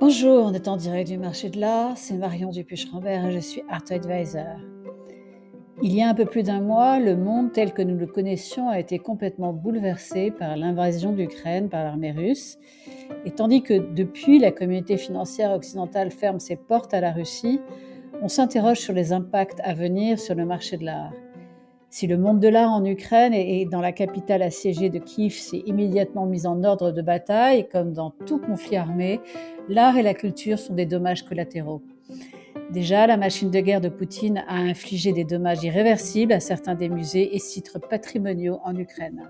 Bonjour, 0.00 0.46
on 0.46 0.54
est 0.54 0.66
en 0.66 0.78
direct 0.78 1.10
du 1.10 1.18
marché 1.18 1.50
de 1.50 1.60
l'art, 1.60 1.98
c'est 1.98 2.14
Marion 2.14 2.50
Dupuche-Rambert 2.50 3.26
et 3.26 3.32
je 3.32 3.38
suis 3.38 3.62
Art 3.68 3.84
Advisor. 3.90 4.56
Il 5.82 5.94
y 5.94 6.00
a 6.02 6.08
un 6.08 6.14
peu 6.14 6.24
plus 6.24 6.42
d'un 6.42 6.62
mois, 6.62 6.98
le 6.98 7.16
monde 7.16 7.52
tel 7.52 7.74
que 7.74 7.82
nous 7.82 7.98
le 7.98 8.06
connaissions 8.06 8.70
a 8.70 8.80
été 8.80 8.98
complètement 8.98 9.52
bouleversé 9.52 10.30
par 10.30 10.56
l'invasion 10.56 11.12
d'Ukraine 11.12 11.68
par 11.68 11.84
l'armée 11.84 12.12
russe. 12.12 12.58
Et 13.26 13.30
tandis 13.30 13.62
que 13.62 13.74
depuis 13.94 14.38
la 14.38 14.52
communauté 14.52 14.96
financière 14.96 15.52
occidentale 15.52 16.10
ferme 16.10 16.40
ses 16.40 16.56
portes 16.56 16.94
à 16.94 17.02
la 17.02 17.12
Russie, 17.12 17.60
on 18.22 18.28
s'interroge 18.28 18.78
sur 18.78 18.94
les 18.94 19.12
impacts 19.12 19.60
à 19.64 19.74
venir 19.74 20.18
sur 20.18 20.34
le 20.34 20.46
marché 20.46 20.78
de 20.78 20.86
l'art. 20.86 21.12
Si 21.92 22.06
le 22.06 22.16
monde 22.16 22.38
de 22.38 22.46
l'art 22.46 22.70
en 22.70 22.84
Ukraine 22.84 23.34
et 23.34 23.66
dans 23.66 23.80
la 23.80 23.90
capitale 23.90 24.42
assiégée 24.42 24.90
de 24.90 25.00
Kiev 25.00 25.32
s'est 25.32 25.64
immédiatement 25.66 26.24
mis 26.24 26.46
en 26.46 26.62
ordre 26.62 26.92
de 26.92 27.02
bataille, 27.02 27.68
comme 27.68 27.92
dans 27.92 28.10
tout 28.26 28.38
conflit 28.38 28.76
armé, 28.76 29.20
l'art 29.68 29.96
et 29.96 30.02
la 30.02 30.14
culture 30.14 30.60
sont 30.60 30.74
des 30.74 30.86
dommages 30.86 31.24
collatéraux. 31.24 31.82
Déjà, 32.70 33.08
la 33.08 33.16
machine 33.16 33.50
de 33.50 33.58
guerre 33.58 33.80
de 33.80 33.88
Poutine 33.88 34.44
a 34.46 34.54
infligé 34.54 35.12
des 35.12 35.24
dommages 35.24 35.64
irréversibles 35.64 36.32
à 36.32 36.38
certains 36.38 36.76
des 36.76 36.88
musées 36.88 37.34
et 37.34 37.40
sites 37.40 37.76
patrimoniaux 37.90 38.60
en 38.64 38.76
Ukraine. 38.76 39.28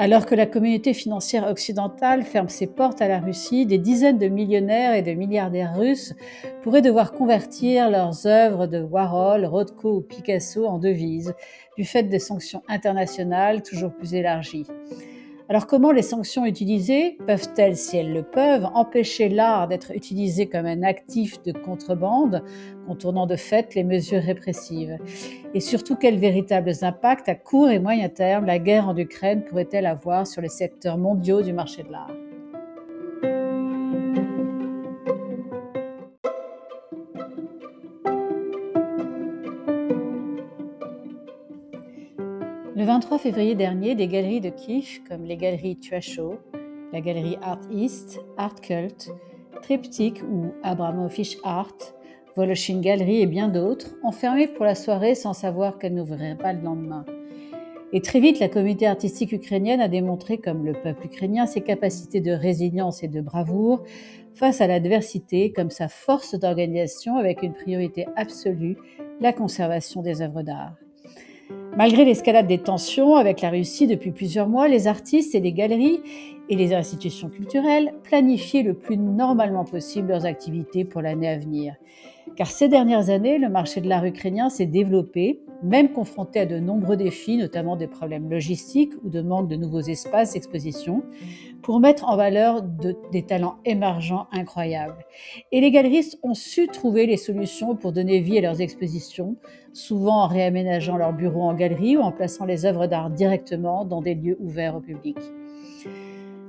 Alors 0.00 0.26
que 0.26 0.36
la 0.36 0.46
communauté 0.46 0.94
financière 0.94 1.48
occidentale 1.48 2.22
ferme 2.22 2.48
ses 2.48 2.68
portes 2.68 3.02
à 3.02 3.08
la 3.08 3.18
Russie, 3.18 3.66
des 3.66 3.78
dizaines 3.78 4.18
de 4.18 4.28
millionnaires 4.28 4.94
et 4.94 5.02
de 5.02 5.10
milliardaires 5.12 5.76
russes 5.76 6.14
pourraient 6.62 6.82
devoir 6.82 7.10
convertir 7.10 7.90
leurs 7.90 8.24
œuvres 8.24 8.68
de 8.68 8.80
Warhol, 8.80 9.44
Rothko 9.44 9.96
ou 9.96 10.00
Picasso 10.00 10.66
en 10.66 10.78
devises, 10.78 11.34
du 11.76 11.84
fait 11.84 12.04
des 12.04 12.20
sanctions 12.20 12.62
internationales 12.68 13.64
toujours 13.64 13.92
plus 13.92 14.14
élargies. 14.14 14.66
Alors 15.50 15.66
comment 15.66 15.92
les 15.92 16.02
sanctions 16.02 16.44
utilisées 16.44 17.16
peuvent-elles, 17.26 17.76
si 17.76 17.96
elles 17.96 18.12
le 18.12 18.22
peuvent, 18.22 18.66
empêcher 18.74 19.30
l'art 19.30 19.66
d'être 19.66 19.92
utilisé 19.92 20.46
comme 20.46 20.66
un 20.66 20.82
actif 20.82 21.42
de 21.42 21.52
contrebande, 21.52 22.44
contournant 22.86 23.26
de 23.26 23.36
fait 23.36 23.74
les 23.74 23.82
mesures 23.82 24.22
répressives? 24.22 24.98
Et 25.54 25.60
surtout, 25.60 25.96
quels 25.96 26.18
véritables 26.18 26.72
impacts 26.82 27.30
à 27.30 27.34
court 27.34 27.70
et 27.70 27.78
moyen 27.78 28.10
terme 28.10 28.44
la 28.44 28.58
guerre 28.58 28.88
en 28.88 28.96
Ukraine 28.98 29.42
pourrait-elle 29.42 29.86
avoir 29.86 30.26
sur 30.26 30.42
les 30.42 30.50
secteurs 30.50 30.98
mondiaux 30.98 31.40
du 31.40 31.54
marché 31.54 31.82
de 31.82 31.92
l'art? 31.92 32.12
23 42.98 43.18
février 43.18 43.54
dernier, 43.54 43.94
des 43.94 44.08
galeries 44.08 44.40
de 44.40 44.50
Kiev, 44.50 45.04
comme 45.08 45.22
les 45.22 45.36
galeries 45.36 45.76
Tuacho, 45.76 46.40
la 46.92 47.00
galerie 47.00 47.36
Art 47.42 47.60
East, 47.70 48.20
Art 48.36 48.56
Cult, 48.60 49.12
Triptych 49.62 50.20
ou 50.24 50.46
Abramovich 50.64 51.38
Art, 51.44 51.76
Voloshin 52.34 52.80
Gallery 52.80 53.20
et 53.22 53.26
bien 53.26 53.46
d'autres, 53.46 53.94
ont 54.02 54.10
fermé 54.10 54.48
pour 54.48 54.64
la 54.64 54.74
soirée 54.74 55.14
sans 55.14 55.32
savoir 55.32 55.78
qu'elles 55.78 55.94
n'ouvriraient 55.94 56.36
pas 56.36 56.52
le 56.52 56.60
lendemain. 56.60 57.04
Et 57.92 58.00
très 58.00 58.18
vite, 58.18 58.40
la 58.40 58.48
communauté 58.48 58.88
artistique 58.88 59.30
ukrainienne 59.30 59.80
a 59.80 59.86
démontré, 59.86 60.38
comme 60.38 60.66
le 60.66 60.72
peuple 60.72 61.06
ukrainien, 61.06 61.46
ses 61.46 61.60
capacités 61.60 62.20
de 62.20 62.32
résilience 62.32 63.04
et 63.04 63.08
de 63.08 63.20
bravoure 63.20 63.84
face 64.34 64.60
à 64.60 64.66
l'adversité, 64.66 65.52
comme 65.52 65.70
sa 65.70 65.86
force 65.86 66.34
d'organisation 66.34 67.14
avec 67.16 67.44
une 67.44 67.54
priorité 67.54 68.08
absolue, 68.16 68.76
la 69.20 69.32
conservation 69.32 70.02
des 70.02 70.20
œuvres 70.20 70.42
d'art. 70.42 70.74
Malgré 71.78 72.04
l'escalade 72.04 72.48
des 72.48 72.58
tensions 72.58 73.14
avec 73.14 73.40
la 73.40 73.50
Russie 73.50 73.86
depuis 73.86 74.10
plusieurs 74.10 74.48
mois, 74.48 74.66
les 74.66 74.88
artistes 74.88 75.36
et 75.36 75.40
les 75.40 75.52
galeries 75.52 76.00
et 76.48 76.56
les 76.56 76.74
institutions 76.74 77.28
culturelles 77.28 77.94
planifiaient 78.02 78.62
le 78.62 78.74
plus 78.74 78.96
normalement 78.96 79.64
possible 79.64 80.08
leurs 80.08 80.26
activités 80.26 80.84
pour 80.84 81.02
l'année 81.02 81.28
à 81.28 81.38
venir. 81.38 81.74
Car 82.36 82.46
ces 82.46 82.68
dernières 82.68 83.10
années, 83.10 83.38
le 83.38 83.48
marché 83.48 83.80
de 83.80 83.88
l'art 83.88 84.04
ukrainien 84.04 84.48
s'est 84.48 84.66
développé, 84.66 85.40
même 85.62 85.92
confronté 85.92 86.40
à 86.40 86.46
de 86.46 86.58
nombreux 86.58 86.96
défis, 86.96 87.36
notamment 87.36 87.74
des 87.74 87.88
problèmes 87.88 88.30
logistiques 88.30 88.92
ou 89.02 89.08
de 89.08 89.20
manque 89.20 89.48
de 89.48 89.56
nouveaux 89.56 89.80
espaces 89.80 90.34
d'exposition, 90.34 91.02
pour 91.62 91.80
mettre 91.80 92.08
en 92.08 92.16
valeur 92.16 92.62
des 93.10 93.22
talents 93.22 93.56
émergents 93.64 94.28
incroyables. 94.30 95.04
Et 95.50 95.60
les 95.60 95.72
galeristes 95.72 96.18
ont 96.22 96.34
su 96.34 96.68
trouver 96.68 97.06
les 97.06 97.16
solutions 97.16 97.74
pour 97.74 97.92
donner 97.92 98.20
vie 98.20 98.38
à 98.38 98.42
leurs 98.42 98.60
expositions, 98.60 99.36
souvent 99.72 100.22
en 100.22 100.28
réaménageant 100.28 100.96
leurs 100.96 101.12
bureaux 101.12 101.42
en 101.42 101.54
galerie 101.54 101.96
ou 101.96 102.00
en 102.00 102.12
plaçant 102.12 102.44
les 102.44 102.64
œuvres 102.66 102.86
d'art 102.86 103.10
directement 103.10 103.84
dans 103.84 104.00
des 104.00 104.14
lieux 104.14 104.36
ouverts 104.40 104.76
au 104.76 104.80
public. 104.80 105.18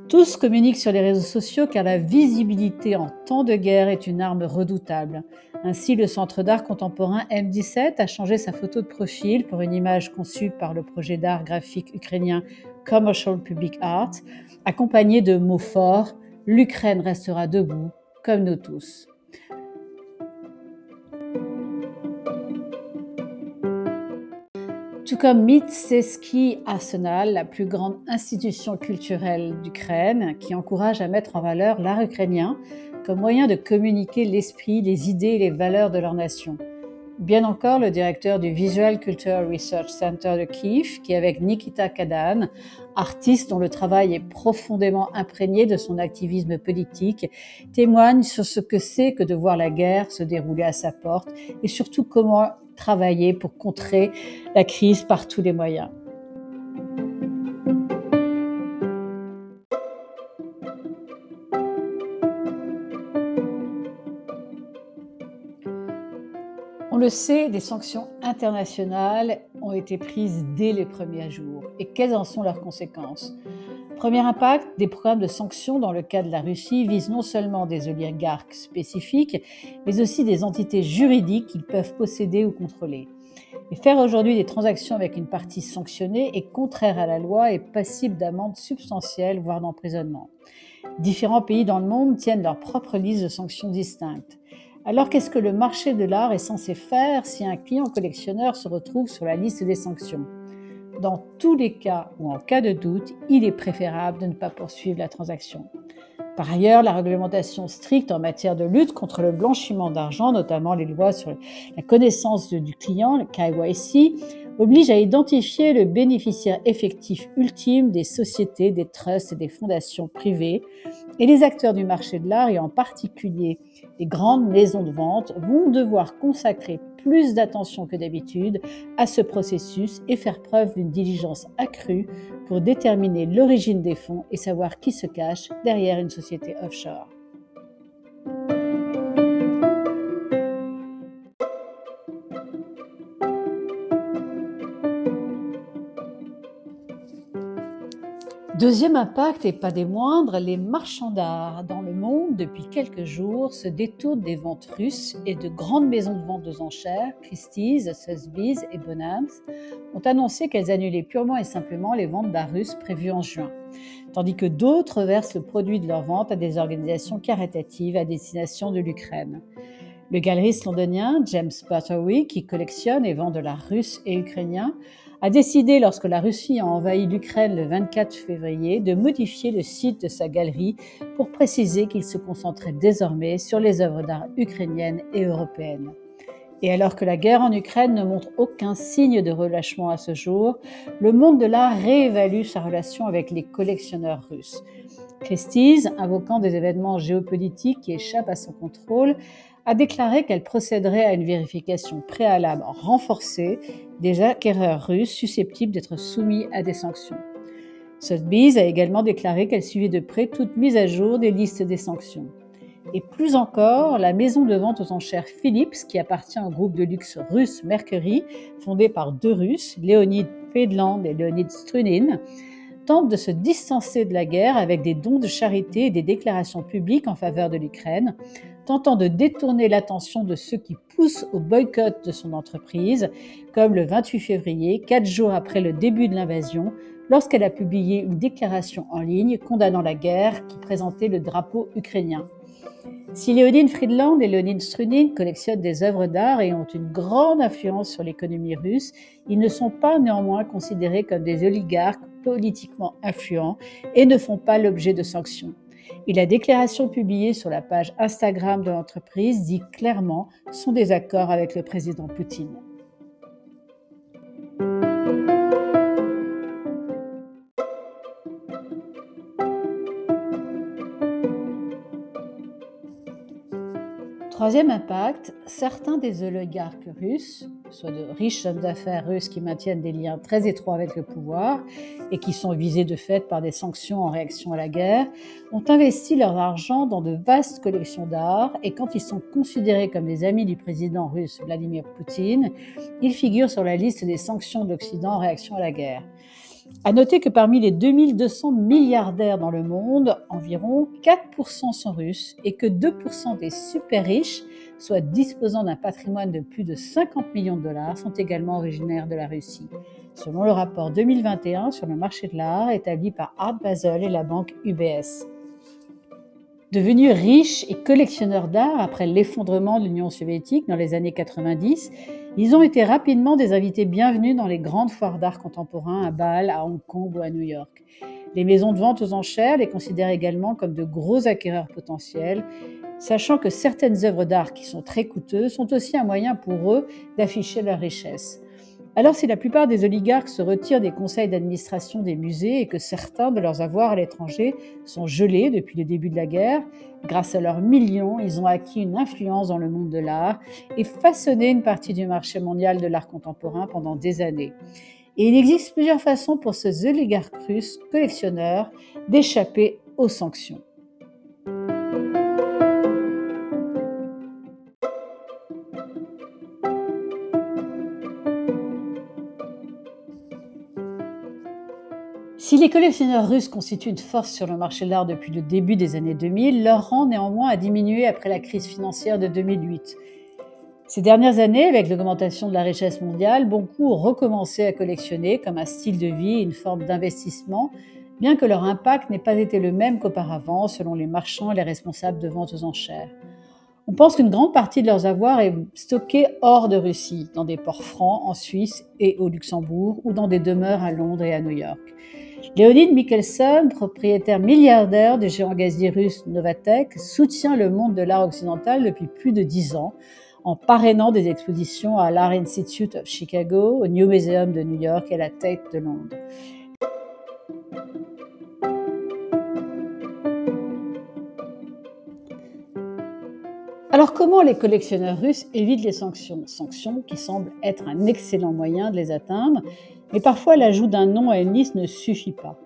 Tous 0.09 0.37
communiquent 0.37 0.77
sur 0.77 0.91
les 0.91 1.01
réseaux 1.01 1.21
sociaux 1.21 1.67
car 1.67 1.83
la 1.83 1.99
visibilité 1.99 2.95
en 2.95 3.11
temps 3.27 3.43
de 3.43 3.53
guerre 3.53 3.89
est 3.89 4.07
une 4.07 4.21
arme 4.21 4.41
redoutable. 4.41 5.21
Ainsi, 5.63 5.95
le 5.95 6.07
Centre 6.07 6.41
d'art 6.41 6.63
contemporain 6.63 7.25
M17 7.29 7.93
a 7.99 8.07
changé 8.07 8.39
sa 8.39 8.51
photo 8.51 8.81
de 8.81 8.87
profil 8.87 9.45
pour 9.45 9.61
une 9.61 9.73
image 9.73 10.11
conçue 10.11 10.49
par 10.49 10.73
le 10.73 10.81
projet 10.81 11.17
d'art 11.17 11.43
graphique 11.43 11.93
ukrainien 11.93 12.43
Commercial 12.87 13.37
Public 13.37 13.77
Art, 13.81 14.11
accompagnée 14.65 15.21
de 15.21 15.37
mots 15.37 15.59
forts 15.59 16.15
L'Ukraine 16.47 17.01
restera 17.01 17.45
debout, 17.45 17.91
comme 18.23 18.43
nous 18.43 18.55
tous. 18.55 19.07
Tout 25.09 25.17
comme 25.17 25.43
Mitseski 25.43 26.59
Arsenal, 26.67 27.33
la 27.33 27.43
plus 27.43 27.65
grande 27.65 27.95
institution 28.07 28.77
culturelle 28.77 29.59
d'Ukraine, 29.63 30.35
qui 30.39 30.53
encourage 30.53 31.01
à 31.01 31.07
mettre 31.07 31.35
en 31.35 31.41
valeur 31.41 31.81
l'art 31.81 32.01
ukrainien 32.01 32.59
comme 33.07 33.19
moyen 33.19 33.47
de 33.47 33.55
communiquer 33.55 34.23
l'esprit, 34.23 34.83
les 34.83 35.09
idées 35.09 35.29
et 35.29 35.39
les 35.39 35.49
valeurs 35.49 35.89
de 35.89 35.97
leur 35.97 36.13
nation. 36.13 36.59
Bien 37.17 37.43
encore, 37.43 37.79
le 37.79 37.89
directeur 37.89 38.39
du 38.39 38.51
Visual 38.51 38.99
Culture 38.99 39.49
Research 39.51 39.89
Center 39.89 40.37
de 40.37 40.45
Kiev, 40.45 41.01
qui 41.01 41.15
avec 41.15 41.41
Nikita 41.41 41.89
Kadan, 41.89 42.47
artiste 42.95 43.49
dont 43.49 43.57
le 43.57 43.69
travail 43.69 44.13
est 44.13 44.29
profondément 44.29 45.09
imprégné 45.15 45.65
de 45.65 45.75
son 45.75 45.97
activisme 45.97 46.59
politique, 46.59 47.31
témoigne 47.73 48.21
sur 48.21 48.45
ce 48.45 48.59
que 48.59 48.77
c'est 48.77 49.13
que 49.13 49.23
de 49.23 49.33
voir 49.33 49.57
la 49.57 49.71
guerre 49.71 50.11
se 50.11 50.21
dérouler 50.21 50.63
à 50.63 50.71
sa 50.71 50.91
porte 50.91 51.29
et 51.63 51.67
surtout 51.67 52.03
comment 52.03 52.45
travailler 52.79 53.33
pour 53.33 53.57
contrer 53.57 54.11
la 54.55 54.63
crise 54.63 55.03
par 55.03 55.27
tous 55.27 55.41
les 55.41 55.51
moyens. 55.51 55.89
On 66.91 66.97
le 66.97 67.09
sait, 67.09 67.49
des 67.49 67.59
sanctions 67.59 68.07
internationales 68.23 69.41
ont 69.61 69.73
été 69.73 69.97
prises 69.97 70.45
dès 70.55 70.71
les 70.71 70.85
premiers 70.85 71.29
jours. 71.29 71.63
Et 71.79 71.85
quelles 71.85 72.15
en 72.15 72.23
sont 72.23 72.43
leurs 72.43 72.61
conséquences? 72.61 73.35
Premier 73.99 74.19
impact, 74.19 74.65
des 74.77 74.87
programmes 74.87 75.19
de 75.19 75.27
sanctions 75.27 75.77
dans 75.77 75.91
le 75.91 76.01
cas 76.01 76.23
de 76.23 76.31
la 76.31 76.39
Russie 76.39 76.87
visent 76.87 77.09
non 77.09 77.21
seulement 77.21 77.65
des 77.65 77.89
oligarques 77.89 78.53
spécifiques, 78.53 79.43
mais 79.85 79.99
aussi 79.99 80.23
des 80.23 80.45
entités 80.45 80.83
juridiques 80.83 81.47
qu'ils 81.47 81.65
peuvent 81.65 81.93
posséder 81.95 82.45
ou 82.45 82.51
contrôler. 82.51 83.09
Et 83.71 83.75
faire 83.75 83.97
aujourd'hui 83.97 84.37
des 84.37 84.45
transactions 84.45 84.95
avec 84.95 85.17
une 85.17 85.27
partie 85.27 85.59
sanctionnée 85.59 86.31
est 86.33 86.49
contraire 86.49 86.97
à 86.97 87.07
la 87.07 87.19
loi 87.19 87.51
et 87.51 87.59
passible 87.59 88.15
d'amendes 88.15 88.55
substantielles, 88.55 89.41
voire 89.41 89.59
d'emprisonnement. 89.59 90.29
Différents 90.99 91.41
pays 91.41 91.65
dans 91.65 91.79
le 91.79 91.87
monde 91.87 92.15
tiennent 92.15 92.43
leur 92.43 92.57
propre 92.57 92.97
liste 92.97 93.23
de 93.23 93.27
sanctions 93.27 93.69
distinctes. 93.69 94.39
Alors 94.85 95.09
qu'est-ce 95.09 95.29
que 95.29 95.39
le 95.39 95.51
marché 95.51 95.93
de 95.93 96.05
l'art 96.05 96.31
est 96.31 96.37
censé 96.37 96.73
faire 96.73 97.25
si 97.25 97.45
un 97.45 97.57
client 97.57 97.83
collectionneur 97.83 98.55
se 98.55 98.69
retrouve 98.69 99.09
sur 99.09 99.25
la 99.25 99.35
liste 99.35 99.61
des 99.61 99.75
sanctions? 99.75 100.25
Dans 100.99 101.23
tous 101.37 101.55
les 101.55 101.73
cas 101.73 102.11
ou 102.19 102.31
en 102.31 102.39
cas 102.39 102.61
de 102.61 102.71
doute, 102.71 103.13
il 103.29 103.43
est 103.43 103.51
préférable 103.51 104.19
de 104.19 104.27
ne 104.27 104.33
pas 104.33 104.49
poursuivre 104.49 104.99
la 104.99 105.07
transaction. 105.07 105.65
Par 106.35 106.53
ailleurs, 106.53 106.83
la 106.83 106.93
réglementation 106.93 107.67
stricte 107.67 108.11
en 108.11 108.19
matière 108.19 108.55
de 108.55 108.63
lutte 108.63 108.93
contre 108.93 109.21
le 109.21 109.31
blanchiment 109.31 109.91
d'argent, 109.91 110.31
notamment 110.31 110.73
les 110.73 110.85
lois 110.85 111.11
sur 111.11 111.35
la 111.75 111.83
connaissance 111.83 112.49
du 112.49 112.75
client, 112.75 113.17
le 113.17 113.25
KYC, 113.25 114.13
oblige 114.57 114.89
à 114.89 114.97
identifier 114.97 115.73
le 115.73 115.85
bénéficiaire 115.85 116.59
effectif 116.65 117.29
ultime 117.37 117.91
des 117.91 118.03
sociétés, 118.03 118.71
des 118.71 118.85
trusts 118.85 119.33
et 119.33 119.35
des 119.35 119.47
fondations 119.49 120.07
privées. 120.07 120.61
Et 121.17 121.25
les 121.25 121.43
acteurs 121.43 121.73
du 121.73 121.85
marché 121.85 122.19
de 122.19 122.29
l'art, 122.29 122.49
et 122.49 122.59
en 122.59 122.69
particulier 122.69 123.59
les 123.99 124.05
grandes 124.05 124.49
maisons 124.49 124.83
de 124.83 124.91
vente, 124.91 125.33
vont 125.37 125.69
devoir 125.69 126.17
consacrer 126.17 126.79
plus 126.97 127.33
d'attention 127.33 127.85
que 127.85 127.95
d'habitude 127.95 128.61
à 128.97 129.05
ce 129.05 129.21
processus 129.21 130.01
et 130.07 130.15
faire 130.15 130.41
preuve 130.41 130.73
d'une 130.73 130.91
diligence 130.91 131.47
accrue 131.57 132.07
pour 132.47 132.61
déterminer 132.61 133.25
l'origine 133.25 133.81
des 133.81 133.95
fonds 133.95 134.25
et 134.31 134.37
savoir 134.37 134.79
qui 134.79 134.91
se 134.91 135.07
cache 135.07 135.49
derrière 135.63 135.99
une 135.99 136.09
société 136.09 136.55
offshore. 136.61 137.18
Deuxième 148.59 148.97
impact, 148.97 149.45
et 149.45 149.53
pas 149.53 149.71
des 149.71 149.85
moindres, 149.85 150.37
les 150.37 150.57
marchands 150.57 151.11
d'art 151.11 151.63
dans 151.63 151.79
le 151.81 151.93
monde, 151.93 152.35
depuis 152.35 152.65
quelques 152.69 153.05
jours, 153.05 153.53
se 153.53 153.69
détournent 153.69 154.19
des 154.19 154.35
ventes 154.35 154.67
russes 154.77 155.15
et 155.25 155.35
de 155.35 155.47
grandes 155.47 155.87
maisons 155.87 156.19
de 156.19 156.25
vente 156.25 156.45
aux 156.45 156.61
enchères, 156.61 157.13
Christie's, 157.21 157.89
Sotheby's 157.93 158.65
et 158.73 158.77
Bonhams, 158.77 159.29
ont 159.93 160.01
annoncé 160.03 160.49
qu'elles 160.49 160.71
annulaient 160.71 161.03
purement 161.03 161.37
et 161.37 161.45
simplement 161.45 161.93
les 161.93 162.05
ventes 162.05 162.33
d'art 162.33 162.51
russes 162.51 162.75
prévues 162.75 163.11
en 163.11 163.21
juin, 163.21 163.49
tandis 164.11 164.35
que 164.35 164.45
d'autres 164.45 165.03
versent 165.03 165.35
le 165.35 165.41
produit 165.41 165.79
de 165.79 165.87
leurs 165.87 166.03
ventes 166.03 166.33
à 166.33 166.35
des 166.35 166.57
organisations 166.57 167.19
caritatives 167.19 167.95
à 167.95 168.03
destination 168.03 168.73
de 168.73 168.81
l'Ukraine. 168.81 169.39
Le 170.11 170.19
galeriste 170.19 170.65
londonien 170.65 171.21
James 171.27 171.51
Butterwick, 171.69 172.27
qui 172.27 172.45
collectionne 172.45 173.05
et 173.05 173.13
vend 173.13 173.31
de 173.31 173.39
l'art 173.39 173.65
russe 173.69 174.01
et 174.05 174.17
ukrainien, 174.17 174.73
a 175.21 175.29
décidé, 175.29 175.79
lorsque 175.79 176.05
la 176.05 176.21
Russie 176.21 176.59
a 176.59 176.65
envahi 176.65 177.05
l'Ukraine 177.05 177.55
le 177.55 177.67
24 177.67 178.15
février, 178.15 178.79
de 178.79 178.93
modifier 178.93 179.51
le 179.51 179.61
site 179.61 180.01
de 180.03 180.07
sa 180.07 180.29
galerie 180.29 180.77
pour 181.17 181.29
préciser 181.31 181.87
qu'il 181.87 182.03
se 182.03 182.17
concentrait 182.17 182.71
désormais 182.71 183.37
sur 183.37 183.59
les 183.59 183.81
œuvres 183.81 184.01
d'art 184.01 184.27
ukrainiennes 184.37 185.01
et 185.13 185.25
européennes. 185.25 185.91
Et 186.61 186.71
alors 186.71 186.95
que 186.95 187.05
la 187.05 187.17
guerre 187.17 187.41
en 187.41 187.51
Ukraine 187.51 187.93
ne 187.93 188.03
montre 188.03 188.29
aucun 188.37 188.75
signe 188.75 189.21
de 189.21 189.31
relâchement 189.31 189.89
à 189.89 189.97
ce 189.97 190.13
jour, 190.13 190.57
le 190.99 191.11
monde 191.13 191.39
de 191.39 191.45
l'art 191.45 191.77
réévalue 191.77 192.43
sa 192.43 192.61
relation 192.61 193.05
avec 193.07 193.31
les 193.31 193.43
collectionneurs 193.43 194.27
russes. 194.29 194.63
Christie's, 195.21 195.87
invoquant 195.97 196.39
des 196.39 196.55
événements 196.55 196.97
géopolitiques 196.97 197.81
qui 197.81 197.93
échappent 197.93 198.29
à 198.29 198.35
son 198.35 198.53
contrôle, 198.53 199.17
a 199.69 199.75
déclaré 199.75 200.23
qu'elle 200.23 200.41
procéderait 200.41 201.05
à 201.05 201.13
une 201.13 201.25
vérification 201.25 202.01
préalable 202.01 202.63
renforcée 202.65 203.59
des 203.99 204.19
acquéreurs 204.19 204.87
russes 204.87 205.11
susceptibles 205.11 205.71
d'être 205.71 205.95
soumis 205.95 206.47
à 206.51 206.63
des 206.63 206.73
sanctions. 206.73 207.17
Sotheby's 207.99 208.57
a 208.57 208.63
également 208.63 209.03
déclaré 209.03 209.47
qu'elle 209.47 209.61
suivait 209.61 209.87
de 209.87 209.99
près 209.99 210.25
toute 210.25 210.57
mise 210.57 210.75
à 210.75 210.87
jour 210.87 211.19
des 211.19 211.29
listes 211.29 211.61
des 211.61 211.77
sanctions. 211.77 212.29
Et 212.95 213.01
plus 213.11 213.35
encore, 213.35 213.99
la 213.99 214.11
maison 214.11 214.43
de 214.43 214.55
vente 214.55 214.81
aux 214.81 214.91
enchères 214.91 215.27
Philips, 215.27 215.85
qui 215.87 215.99
appartient 215.99 216.39
au 216.39 216.49
groupe 216.49 216.75
de 216.75 216.83
luxe 216.83 217.19
russe 217.29 217.63
Mercury, 217.63 218.23
fondé 218.61 218.89
par 218.89 219.11
deux 219.11 219.33
Russes, 219.33 219.77
Leonid 219.79 220.25
Fedland 220.51 221.05
et 221.05 221.13
Leonid 221.13 221.51
Strunin, 221.51 222.19
tente 222.87 223.11
de 223.11 223.17
se 223.17 223.29
distancer 223.29 224.03
de 224.05 224.15
la 224.15 224.25
guerre 224.25 224.57
avec 224.57 224.81
des 224.81 224.95
dons 224.95 225.19
de 225.19 225.27
charité 225.27 225.85
et 225.85 225.91
des 225.91 226.01
déclarations 226.01 226.63
publiques 226.63 227.07
en 227.07 227.13
faveur 227.13 227.51
de 227.51 227.57
l'Ukraine, 227.57 228.15
tentant 228.69 228.95
de 228.95 229.07
détourner 229.07 229.67
l'attention 229.67 230.23
de 230.23 230.35
ceux 230.35 230.57
qui 230.57 230.77
poussent 230.95 231.25
au 231.33 231.39
boycott 231.39 232.05
de 232.05 232.11
son 232.11 232.33
entreprise, 232.33 233.09
comme 233.51 233.73
le 233.73 233.83
28 233.83 234.19
février, 234.19 234.79
quatre 234.79 235.07
jours 235.07 235.33
après 235.33 235.59
le 235.59 235.73
début 235.73 236.07
de 236.07 236.13
l'invasion, 236.13 236.71
lorsqu'elle 237.09 237.41
a 237.41 237.49
publié 237.49 237.99
une 237.99 238.19
déclaration 238.19 238.85
en 238.91 238.99
ligne 238.99 239.39
condamnant 239.39 239.81
la 239.81 239.95
guerre 239.95 240.45
qui 240.45 240.59
présentait 240.59 241.07
le 241.07 241.19
drapeau 241.19 241.67
ukrainien. 241.75 242.27
Si 243.15 243.33
Léonine 243.33 243.69
Friedland 243.69 244.21
et 244.21 244.27
Léonine 244.27 244.59
Strunin 244.59 245.15
collectionnent 245.17 245.61
des 245.61 245.81
œuvres 245.81 246.05
d'art 246.05 246.39
et 246.39 246.53
ont 246.53 246.67
une 246.71 246.91
grande 246.91 247.41
influence 247.41 247.89
sur 247.89 248.03
l'économie 248.03 248.55
russe, 248.55 248.91
ils 249.27 249.39
ne 249.39 249.47
sont 249.47 249.71
pas 249.71 249.97
néanmoins 249.97 250.43
considérés 250.43 251.01
comme 251.01 251.23
des 251.23 251.43
oligarques 251.43 252.03
politiquement 252.23 252.93
influents 253.01 253.57
et 253.95 254.05
ne 254.05 254.19
font 254.19 254.37
pas 254.37 254.59
l'objet 254.59 254.93
de 254.93 255.01
sanctions. 255.01 255.55
Et 256.07 256.13
la 256.13 256.25
déclaration 256.25 256.87
publiée 256.87 257.33
sur 257.33 257.49
la 257.49 257.61
page 257.61 257.93
Instagram 257.99 258.63
de 258.63 258.71
l'entreprise 258.71 259.45
dit 259.45 259.61
clairement 259.71 260.29
son 260.51 260.71
désaccord 260.71 261.31
avec 261.31 261.55
le 261.55 261.63
président 261.63 262.07
Poutine. 262.07 262.57
Troisième 274.39 274.71
impact, 274.71 275.33
certains 275.45 275.97
des 275.97 276.23
oligarques 276.23 276.87
russes, 276.97 277.49
soit 277.71 277.91
de 277.91 278.05
riches 278.17 278.45
hommes 278.45 278.59
d'affaires 278.59 279.07
russes 279.07 279.29
qui 279.29 279.41
maintiennent 279.41 279.81
des 279.81 279.91
liens 279.91 280.17
très 280.17 280.47
étroits 280.47 280.75
avec 280.75 280.95
le 280.95 281.03
pouvoir 281.03 281.59
et 282.11 282.17
qui 282.17 282.33
sont 282.33 282.53
visés 282.53 282.85
de 282.85 282.95
fait 282.95 283.27
par 283.27 283.41
des 283.41 283.51
sanctions 283.51 284.03
en 284.03 284.09
réaction 284.09 284.53
à 284.53 284.57
la 284.57 284.69
guerre, 284.69 285.07
ont 285.51 285.63
investi 285.67 286.15
leur 286.15 286.37
argent 286.37 286.85
dans 286.85 287.01
de 287.01 287.17
vastes 287.25 287.61
collections 287.61 288.05
d'art 288.05 288.53
et 288.63 288.71
quand 288.71 288.95
ils 288.95 289.01
sont 289.01 289.21
considérés 289.33 289.89
comme 289.89 290.05
des 290.05 290.23
amis 290.23 290.45
du 290.45 290.55
président 290.55 291.07
russe 291.07 291.41
Vladimir 291.45 291.83
Poutine, 291.95 292.51
ils 293.01 293.13
figurent 293.13 293.49
sur 293.49 293.63
la 293.63 293.75
liste 293.75 294.03
des 294.03 294.17
sanctions 294.17 294.65
de 294.65 294.71
l'Occident 294.71 295.13
en 295.13 295.19
réaction 295.19 295.55
à 295.55 295.59
la 295.59 295.71
guerre. 295.71 296.03
À 296.85 296.93
noter 296.93 297.19
que 297.19 297.27
parmi 297.27 297.59
les 297.59 297.71
2200 297.71 298.53
milliardaires 298.53 299.37
dans 299.37 299.51
le 299.51 299.63
monde, 299.63 300.17
environ 300.29 300.87
4% 301.03 301.73
sont 301.73 301.91
russes 301.91 302.37
et 302.45 302.53
que 302.53 302.65
2% 302.67 303.37
des 303.37 303.49
super 303.49 304.05
riches, 304.05 304.43
soit 304.77 305.01
disposant 305.01 305.65
d'un 305.65 305.75
patrimoine 305.75 306.31
de 306.31 306.39
plus 306.39 306.63
de 306.63 306.75
50 306.75 307.33
millions 307.35 307.57
de 307.57 307.63
dollars, 307.63 307.97
sont 307.97 308.13
également 308.13 308.57
originaires 308.57 309.07
de 309.07 309.15
la 309.15 309.27
Russie. 309.27 309.67
Selon 310.15 310.43
le 310.43 310.51
rapport 310.51 310.89
2021 310.89 311.71
sur 311.71 311.85
le 311.85 311.95
marché 311.95 312.27
de 312.27 312.37
l'art 312.37 312.71
établi 312.71 313.11
par 313.11 313.33
Art 313.37 313.59
Basel 313.61 314.03
et 314.03 314.09
la 314.09 314.23
banque 314.23 314.55
UBS. 314.63 315.27
Devenus 316.71 317.11
riches 317.11 317.65
et 317.67 317.73
collectionneurs 317.73 318.47
d'art 318.47 318.79
après 318.79 319.07
l'effondrement 319.07 319.79
de 319.79 319.85
l'Union 319.85 320.09
soviétique 320.09 320.67
dans 320.67 320.75
les 320.75 320.93
années 320.93 321.13
90, 321.13 321.91
ils 322.41 322.55
ont 322.55 322.61
été 322.61 322.85
rapidement 322.85 323.35
des 323.35 323.51
invités 323.51 323.83
bienvenus 323.83 324.33
dans 324.33 324.47
les 324.47 324.59
grandes 324.59 324.91
foires 324.91 325.19
d'art 325.19 325.39
contemporain 325.39 326.03
à 326.03 326.11
Bâle, 326.11 326.49
à 326.49 326.63
Hong 326.63 326.79
Kong 326.87 327.13
ou 327.17 327.21
à 327.21 327.29
New 327.29 327.41
York. 327.41 327.83
Les 328.33 328.45
maisons 328.45 328.71
de 328.71 328.79
vente 328.79 329.01
aux 329.01 329.11
enchères 329.11 329.57
les 329.57 329.67
considèrent 329.67 330.07
également 330.07 330.55
comme 330.55 330.73
de 330.73 330.85
gros 330.85 331.27
acquéreurs 331.27 331.67
potentiels, 331.67 332.45
sachant 332.97 333.37
que 333.37 333.49
certaines 333.49 334.05
œuvres 334.05 334.23
d'art 334.23 334.53
qui 334.53 334.63
sont 334.63 334.81
très 334.81 335.03
coûteuses 335.03 335.51
sont 335.51 335.73
aussi 335.73 335.97
un 335.97 336.05
moyen 336.05 336.33
pour 336.33 336.73
eux 336.73 336.87
d'afficher 337.17 337.61
leur 337.61 337.77
richesse. 337.77 338.41
Alors 338.99 339.15
si 339.15 339.27
la 339.27 339.37
plupart 339.37 339.65
des 339.65 339.85
oligarques 339.85 340.27
se 340.27 340.41
retirent 340.41 340.81
des 340.81 340.91
conseils 340.91 341.29
d'administration 341.29 342.01
des 342.01 342.17
musées 342.17 342.59
et 342.59 342.67
que 342.67 342.79
certains 342.79 343.31
de 343.31 343.39
leurs 343.39 343.61
avoirs 343.61 343.91
à 343.91 343.95
l'étranger 343.95 344.53
sont 344.83 345.07
gelés 345.07 345.49
depuis 345.49 345.77
le 345.77 345.85
début 345.85 346.09
de 346.09 346.17
la 346.17 346.25
guerre, 346.25 346.61
grâce 347.07 347.33
à 347.33 347.39
leurs 347.39 347.61
millions, 347.61 348.19
ils 348.19 348.41
ont 348.41 348.45
acquis 348.45 348.81
une 348.81 348.97
influence 348.97 349.47
dans 349.47 349.57
le 349.57 349.69
monde 349.69 349.89
de 349.89 349.99
l'art 349.99 350.41
et 350.75 350.83
façonné 350.83 351.47
une 351.47 351.63
partie 351.63 351.93
du 351.93 352.07
marché 352.07 352.41
mondial 352.41 352.81
de 352.81 352.87
l'art 352.87 353.07
contemporain 353.07 353.67
pendant 353.67 353.95
des 353.95 354.21
années. 354.21 354.51
Et 355.15 355.29
il 355.29 355.37
existe 355.37 355.75
plusieurs 355.75 356.01
façons 356.01 356.35
pour 356.35 356.53
ces 356.53 356.85
oligarques 356.85 357.41
russes 357.47 357.79
collectionneurs 357.93 358.69
d'échapper 359.07 359.79
aux 359.95 360.09
sanctions. 360.09 360.61
Si 372.41 372.55
les 372.55 372.69
collectionneurs 372.69 373.27
russes 373.27 373.49
constituent 373.49 373.89
une 373.89 373.97
force 373.97 374.31
sur 374.31 374.47
le 374.47 374.55
marché 374.55 374.85
de 374.85 374.89
l'art 374.89 375.05
depuis 375.05 375.29
le 375.29 375.41
début 375.41 375.75
des 375.75 375.97
années 375.97 376.13
2000, 376.13 376.63
leur 376.63 376.89
rang 376.89 377.05
néanmoins 377.05 377.49
a 377.49 377.57
diminué 377.57 378.07
après 378.07 378.29
la 378.29 378.39
crise 378.39 378.65
financière 378.65 379.19
de 379.19 379.27
2008. 379.27 379.97
Ces 380.87 381.01
dernières 381.01 381.39
années, 381.39 381.65
avec 381.65 381.89
l'augmentation 381.89 382.47
de 382.47 382.53
la 382.53 382.63
richesse 382.63 383.01
mondiale, 383.01 383.49
beaucoup 383.49 383.91
ont 383.91 383.97
recommencé 383.97 384.65
à 384.65 384.71
collectionner 384.71 385.39
comme 385.39 385.57
un 385.57 385.65
style 385.65 385.97
de 385.97 386.07
vie 386.07 386.39
une 386.39 386.53
forme 386.53 386.85
d'investissement, 386.85 387.71
bien 388.21 388.37
que 388.37 388.45
leur 388.45 388.63
impact 388.63 389.09
n'ait 389.09 389.19
pas 389.19 389.33
été 389.33 389.59
le 389.59 389.73
même 389.73 389.99
qu'auparavant 389.99 390.69
selon 390.69 390.93
les 390.93 391.07
marchands 391.07 391.51
et 391.51 391.55
les 391.55 391.63
responsables 391.63 392.19
de 392.19 392.29
vente 392.29 392.53
aux 392.53 392.63
enchères. 392.63 393.09
On 393.85 393.93
pense 393.93 394.15
qu'une 394.15 394.29
grande 394.29 394.53
partie 394.53 394.81
de 394.81 394.87
leurs 394.87 395.05
avoirs 395.05 395.41
est 395.41 395.55
stockée 395.73 396.25
hors 396.41 396.69
de 396.69 396.77
Russie, 396.77 397.27
dans 397.33 397.43
des 397.43 397.57
ports 397.57 397.83
francs 397.83 398.21
en 398.23 398.33
Suisse 398.33 398.85
et 399.01 399.17
au 399.19 399.27
Luxembourg, 399.27 399.99
ou 400.05 400.13
dans 400.13 400.29
des 400.29 400.39
demeures 400.39 400.83
à 400.83 400.93
Londres 400.93 401.25
et 401.25 401.33
à 401.33 401.41
New 401.41 401.49
York. 401.49 401.79
Leonid 402.57 402.93
Mikkelson, 402.93 403.69
propriétaire 403.69 404.39
milliardaire 404.39 405.17
du 405.17 405.29
géant 405.29 405.53
gazier 405.53 405.89
russe 405.89 406.25
Novatek, 406.25 406.97
soutient 406.97 407.55
le 407.55 407.69
monde 407.69 407.95
de 407.95 408.01
l'art 408.01 408.25
occidental 408.25 408.83
depuis 408.83 409.07
plus 409.07 409.31
de 409.31 409.43
dix 409.43 409.75
ans 409.75 409.93
en 410.43 410.55
parrainant 410.55 411.11
des 411.11 411.27
expositions 411.27 411.97
à 411.97 412.11
l'Art 412.11 412.31
Institute 412.31 412.95
of 412.95 413.05
Chicago, 413.05 413.79
au 413.81 413.87
New 413.87 414.07
Museum 414.07 414.51
de 414.53 414.63
New 414.63 414.81
York 414.81 415.07
et 415.09 415.15
à 415.15 415.17
la 415.17 415.29
Tate 415.29 415.73
de 415.73 415.79
Londres. 415.79 416.15
Alors 423.91 424.13
comment 424.13 424.41
les 424.41 424.55
collectionneurs 424.55 425.19
russes 425.19 425.47
évitent 425.53 425.83
les 425.83 425.91
sanctions? 425.91 426.43
Sanctions 426.45 427.01
qui 427.05 427.17
semblent 427.17 427.51
être 427.63 427.87
un 427.87 428.05
excellent 428.05 428.53
moyen 428.53 428.91
de 428.91 428.95
les 428.95 429.11
atteindre, 429.11 429.61
mais 430.13 430.19
parfois 430.19 430.55
l'ajout 430.55 430.87
d'un 430.87 431.05
nom 431.05 431.29
à 431.29 431.39
une 431.39 431.53
liste 431.53 431.75
ne 431.75 431.85
suffit 431.85 432.31
pas. 432.31 432.59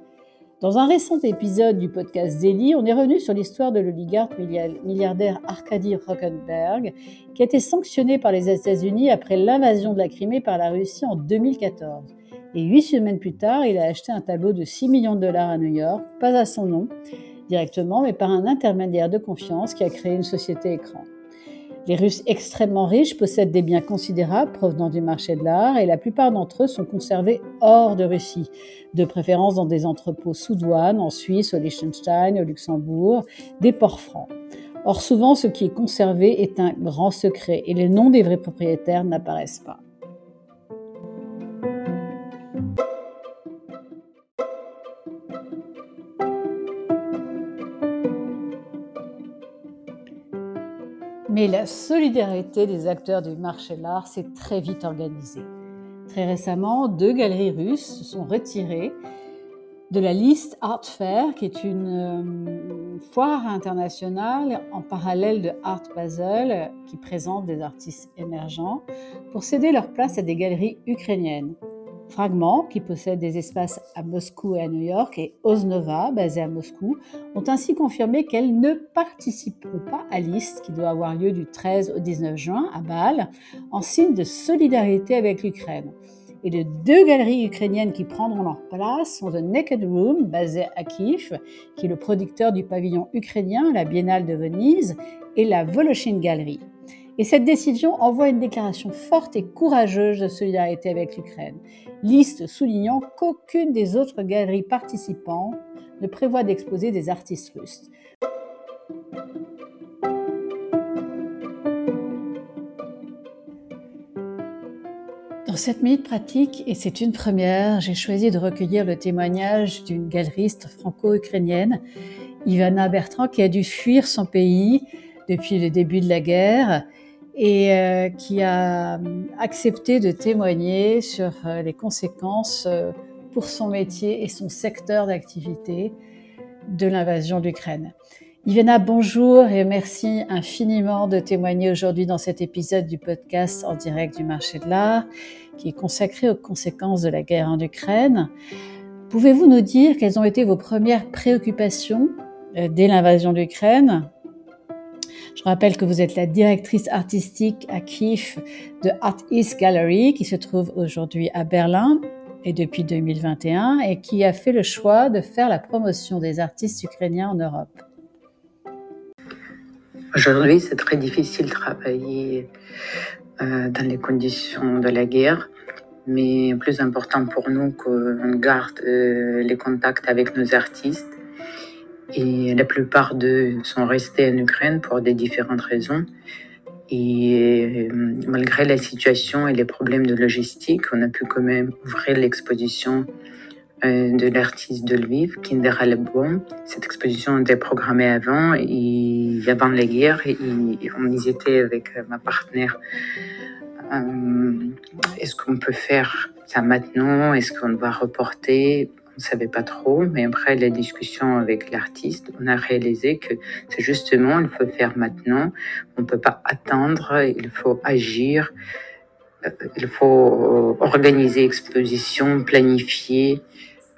Dans 0.61 0.77
un 0.77 0.87
récent 0.87 1.19
épisode 1.19 1.77
du 1.77 1.89
podcast 1.89 2.39
Daily, 2.39 2.73
on 2.73 2.85
est 2.85 2.93
revenu 2.93 3.19
sur 3.19 3.33
l'histoire 3.33 3.73
de 3.73 3.81
l'oligarque 3.81 4.39
milliardaire 4.39 5.41
Arkady 5.45 5.97
Rockenberg, 5.97 6.93
qui 7.35 7.41
a 7.41 7.45
été 7.45 7.59
sanctionné 7.59 8.17
par 8.17 8.31
les 8.31 8.49
États-Unis 8.49 9.11
après 9.11 9.35
l'invasion 9.35 9.91
de 9.91 9.97
la 9.97 10.07
Crimée 10.07 10.39
par 10.39 10.57
la 10.57 10.69
Russie 10.69 11.05
en 11.05 11.17
2014. 11.17 12.15
Et 12.55 12.61
huit 12.63 12.83
semaines 12.83 13.19
plus 13.19 13.33
tard, 13.33 13.65
il 13.65 13.77
a 13.77 13.83
acheté 13.83 14.13
un 14.13 14.21
tableau 14.21 14.53
de 14.53 14.63
6 14.63 14.87
millions 14.87 15.15
de 15.15 15.21
dollars 15.21 15.49
à 15.49 15.57
New 15.57 15.73
York, 15.73 16.01
pas 16.21 16.29
à 16.29 16.45
son 16.45 16.65
nom 16.65 16.87
directement, 17.49 18.01
mais 18.01 18.13
par 18.13 18.29
un 18.29 18.45
intermédiaire 18.45 19.09
de 19.09 19.17
confiance 19.17 19.73
qui 19.73 19.83
a 19.83 19.89
créé 19.89 20.13
une 20.13 20.23
société 20.23 20.71
écran. 20.71 21.01
Les 21.85 21.95
Russes 21.97 22.23
extrêmement 22.27 22.85
riches 22.85 23.17
possèdent 23.17 23.51
des 23.51 23.61
biens 23.61 23.81
considérables 23.81 24.53
provenant 24.53 24.89
du 24.89 25.01
marché 25.01 25.35
de 25.35 25.43
l'art 25.43 25.77
et 25.77 25.85
la 25.85 25.97
plupart 25.97 26.31
d'entre 26.31 26.63
eux 26.63 26.67
sont 26.67 26.85
conservés 26.85 27.41
hors 27.59 27.97
de 27.97 28.05
Russie, 28.05 28.49
de 28.93 29.03
préférence 29.03 29.55
dans 29.55 29.65
des 29.65 29.85
entrepôts 29.85 30.33
sous 30.33 30.55
douane 30.55 31.01
en 31.01 31.09
Suisse, 31.09 31.53
au 31.53 31.59
Liechtenstein, 31.59 32.39
au 32.39 32.45
Luxembourg, 32.45 33.23
des 33.59 33.73
ports 33.73 33.99
francs. 33.99 34.29
Or 34.85 35.01
souvent 35.01 35.35
ce 35.35 35.47
qui 35.47 35.65
est 35.65 35.73
conservé 35.73 36.41
est 36.41 36.57
un 36.57 36.71
grand 36.71 37.11
secret 37.11 37.63
et 37.65 37.73
les 37.73 37.89
noms 37.89 38.09
des 38.09 38.23
vrais 38.23 38.37
propriétaires 38.37 39.03
n'apparaissent 39.03 39.59
pas. 39.65 39.79
Mais 51.33 51.47
la 51.47 51.65
solidarité 51.65 52.67
des 52.67 52.85
acteurs 52.85 53.23
du 53.23 53.35
marché 53.35 53.75
de 53.75 53.81
l'art 53.81 54.05
s'est 54.05 54.27
très 54.35 54.61
vite 54.61 54.83
organisée. 54.83 55.41
Très 56.07 56.25
récemment, 56.25 56.87
deux 56.87 57.11
galeries 57.11 57.49
russes 57.49 57.97
se 57.97 58.03
sont 58.03 58.23
retirées 58.23 58.93
de 59.89 59.99
la 59.99 60.13
liste 60.13 60.59
Art 60.61 60.85
Fair, 60.85 61.33
qui 61.33 61.45
est 61.45 61.63
une 61.63 61.87
euh, 61.87 62.99
foire 63.13 63.47
internationale 63.47 64.61
en 64.71 64.81
parallèle 64.81 65.41
de 65.41 65.53
Art 65.63 65.81
Basel, 65.95 66.71
qui 66.85 66.97
présente 66.97 67.47
des 67.47 67.61
artistes 67.61 68.11
émergents, 68.15 68.83
pour 69.31 69.43
céder 69.43 69.71
leur 69.71 69.91
place 69.91 70.19
à 70.19 70.21
des 70.21 70.35
galeries 70.35 70.77
ukrainiennes. 70.85 71.55
Fragment, 72.13 72.67
qui 72.69 72.79
possède 72.79 73.17
des 73.17 73.39
espaces 73.39 73.81
à 73.95 74.03
Moscou 74.03 74.55
et 74.55 74.61
à 74.61 74.67
New 74.67 74.83
York, 74.83 75.17
et 75.17 75.33
Osnova, 75.41 76.11
basée 76.11 76.41
à 76.41 76.47
Moscou, 76.47 76.97
ont 77.33 77.43
ainsi 77.47 77.73
confirmé 77.73 78.25
qu'elles 78.25 78.59
ne 78.59 78.73
participeront 78.93 79.79
pas 79.89 80.05
à 80.11 80.19
l'IST 80.19 80.61
qui 80.61 80.71
doit 80.71 80.89
avoir 80.89 81.15
lieu 81.15 81.31
du 81.31 81.47
13 81.47 81.91
au 81.97 81.99
19 81.99 82.37
juin 82.37 82.69
à 82.71 82.81
Bâle, 82.81 83.29
en 83.71 83.81
signe 83.81 84.13
de 84.13 84.23
solidarité 84.23 85.15
avec 85.15 85.41
l'Ukraine. 85.41 85.91
Et 86.43 86.51
les 86.51 86.65
deux 86.65 87.03
galeries 87.03 87.45
ukrainiennes 87.45 87.93
qui 87.93 88.03
prendront 88.03 88.43
leur 88.43 88.61
place 88.69 89.17
sont 89.17 89.31
The 89.31 89.41
Naked 89.41 89.83
Room, 89.83 90.25
basée 90.25 90.67
à 90.75 90.83
Kiev, 90.83 91.39
qui 91.75 91.87
est 91.87 91.89
le 91.89 91.95
producteur 91.95 92.51
du 92.51 92.63
pavillon 92.63 93.07
ukrainien, 93.13 93.73
la 93.73 93.85
Biennale 93.85 94.27
de 94.27 94.35
Venise, 94.35 94.95
et 95.35 95.45
la 95.45 95.63
Voloshin 95.63 96.19
Gallery. 96.19 96.59
Et 97.19 97.23
cette 97.23 97.45
décision 97.45 97.93
envoie 98.01 98.29
une 98.29 98.39
déclaration 98.39 98.89
forte 98.89 99.35
et 99.35 99.43
courageuse 99.43 100.19
de 100.19 100.27
solidarité 100.27 100.89
avec 100.89 101.15
l'Ukraine, 101.15 101.57
liste 102.01 102.47
soulignant 102.47 103.01
qu'aucune 103.17 103.71
des 103.71 103.95
autres 103.95 104.23
galeries 104.23 104.63
participantes 104.63 105.55
ne 106.01 106.07
prévoit 106.07 106.43
d'exposer 106.43 106.91
des 106.91 107.09
artistes 107.09 107.53
russes. 107.55 107.83
Dans 115.45 115.57
cette 115.57 115.83
minute 115.83 116.03
pratique, 116.03 116.63
et 116.65 116.73
c'est 116.73 116.99
une 116.99 117.11
première, 117.11 117.79
j'ai 117.79 117.93
choisi 117.93 118.31
de 118.31 118.39
recueillir 118.39 118.85
le 118.85 118.95
témoignage 118.95 119.83
d'une 119.83 120.09
galeriste 120.09 120.67
franco-ukrainienne, 120.67 121.79
Ivana 122.47 122.89
Bertrand, 122.89 123.27
qui 123.27 123.43
a 123.43 123.49
dû 123.49 123.63
fuir 123.63 124.07
son 124.07 124.25
pays 124.25 124.81
depuis 125.29 125.59
le 125.59 125.69
début 125.69 125.99
de 125.99 126.09
la 126.09 126.19
guerre 126.19 126.85
et 127.35 127.73
euh, 127.73 128.09
qui 128.09 128.41
a 128.41 128.95
euh, 128.95 129.23
accepté 129.39 129.99
de 129.99 130.11
témoigner 130.11 131.01
sur 131.01 131.31
euh, 131.45 131.61
les 131.61 131.73
conséquences 131.73 132.67
pour 133.31 133.45
son 133.45 133.67
métier 133.67 134.23
et 134.23 134.27
son 134.27 134.49
secteur 134.49 135.07
d'activité 135.07 135.91
de 136.69 136.87
l'invasion 136.87 137.39
de 137.39 137.47
l'Ukraine. 137.47 137.93
Ivana, 138.45 138.77
bonjour 138.77 139.45
et 139.45 139.63
merci 139.63 140.23
infiniment 140.29 141.07
de 141.07 141.19
témoigner 141.19 141.71
aujourd'hui 141.71 142.05
dans 142.05 142.17
cet 142.17 142.41
épisode 142.41 142.87
du 142.87 142.97
podcast 142.97 143.63
en 143.63 143.75
direct 143.75 144.17
du 144.17 144.23
marché 144.23 144.59
de 144.59 144.67
l'art 144.67 145.05
qui 145.57 145.69
est 145.69 145.73
consacré 145.73 146.29
aux 146.29 146.35
conséquences 146.35 147.01
de 147.01 147.09
la 147.09 147.23
guerre 147.23 147.47
en 147.47 147.59
Ukraine. 147.59 148.29
Pouvez-vous 149.09 149.47
nous 149.47 149.61
dire 149.61 149.95
quelles 149.97 150.19
ont 150.19 150.23
été 150.23 150.43
vos 150.43 150.57
premières 150.57 151.09
préoccupations 151.09 152.09
dès 152.55 152.87
l'invasion 152.87 153.31
de 153.31 153.39
l'Ukraine? 153.39 154.09
Je 155.35 155.43
rappelle 155.43 155.77
que 155.77 155.85
vous 155.85 156.01
êtes 156.01 156.15
la 156.15 156.25
directrice 156.25 156.87
artistique 156.89 157.65
à 157.69 157.81
Kiev 157.81 158.37
de 158.83 158.91
Art 159.01 159.17
East 159.31 159.59
Gallery 159.59 160.13
qui 160.13 160.25
se 160.25 160.35
trouve 160.35 160.71
aujourd'hui 160.75 161.29
à 161.33 161.43
Berlin 161.43 161.99
et 162.45 162.53
depuis 162.53 162.83
2021 162.83 163.79
et 163.79 163.99
qui 163.99 164.23
a 164.23 164.33
fait 164.33 164.51
le 164.51 164.63
choix 164.63 165.09
de 165.09 165.21
faire 165.21 165.49
la 165.49 165.59
promotion 165.59 166.19
des 166.19 166.39
artistes 166.39 166.83
ukrainiens 166.83 167.29
en 167.29 167.35
Europe. 167.35 167.81
Aujourd'hui, 170.15 170.59
c'est 170.59 170.75
très 170.75 170.97
difficile 170.97 171.47
de 171.47 171.51
travailler 171.51 172.49
euh, 173.41 173.69
dans 173.69 173.87
les 173.87 173.97
conditions 173.97 174.79
de 174.79 174.89
la 174.89 175.05
guerre, 175.05 175.49
mais 176.05 176.53
plus 176.59 176.79
important 176.79 177.25
pour 177.25 177.49
nous 177.49 177.71
qu'on 177.71 178.35
garde 178.35 178.79
euh, 178.85 179.41
les 179.41 179.57
contacts 179.57 180.07
avec 180.07 180.37
nos 180.37 180.53
artistes 180.53 181.12
et 182.13 182.53
la 182.55 182.65
plupart 182.65 183.15
d'eux 183.15 183.57
sont 183.63 183.85
restés 183.85 184.29
en 184.29 184.37
Ukraine 184.37 184.81
pour 184.81 185.01
des 185.01 185.13
différentes 185.13 185.61
raisons. 185.61 186.05
Et 186.89 187.89
euh, 187.91 188.21
malgré 188.27 188.65
la 188.65 188.77
situation 188.77 189.47
et 189.47 189.53
les 189.53 189.65
problèmes 189.65 190.05
de 190.05 190.15
logistique, 190.15 190.81
on 190.93 191.01
a 191.01 191.07
pu 191.07 191.25
quand 191.25 191.41
même 191.41 191.71
ouvrir 191.85 192.17
l'exposition 192.17 193.05
euh, 193.85 194.15
de 194.15 194.27
l'artiste 194.27 194.85
de 194.85 194.95
Lviv, 194.97 195.37
Kinder 195.41 195.81
Album. 195.81 196.41
Cette 196.65 196.85
exposition 196.85 197.39
était 197.39 197.55
programmée 197.55 198.07
avant, 198.07 198.53
avant 198.53 199.69
la 199.69 199.85
guerre, 199.85 200.21
et 200.27 200.37
on 200.97 201.09
y 201.09 201.29
était 201.29 201.59
avec 201.59 201.91
ma 202.09 202.19
partenaire. 202.19 202.79
Euh, 203.91 204.53
est-ce 205.19 205.35
qu'on 205.35 205.57
peut 205.57 205.73
faire 205.73 206.29
ça 206.45 206.61
maintenant? 206.61 207.33
Est-ce 207.33 207.53
qu'on 207.53 207.69
doit 207.69 207.91
reporter? 207.91 208.89
On 209.13 209.19
ne 209.19 209.21
savait 209.21 209.47
pas 209.47 209.61
trop, 209.61 210.05
mais 210.05 210.25
après 210.25 210.55
la 210.55 210.71
discussion 210.71 211.37
avec 211.37 211.71
l'artiste, 211.71 212.31
on 212.41 212.47
a 212.47 212.55
réalisé 212.55 213.19
que 213.19 213.35
c'est 213.69 213.83
justement, 213.83 214.39
il 214.39 214.47
faut 214.47 214.65
faire 214.65 214.97
maintenant, 214.97 215.51
on 215.97 216.01
ne 216.01 216.07
peut 216.07 216.17
pas 216.19 216.41
attendre, 216.45 217.21
il 217.21 217.51
faut 217.51 217.79
agir, 217.83 218.51
euh, 219.45 219.49
il 219.77 219.87
faut 219.87 220.77
organiser 220.79 221.43
expositions, 221.43 222.43
planifier 222.43 223.41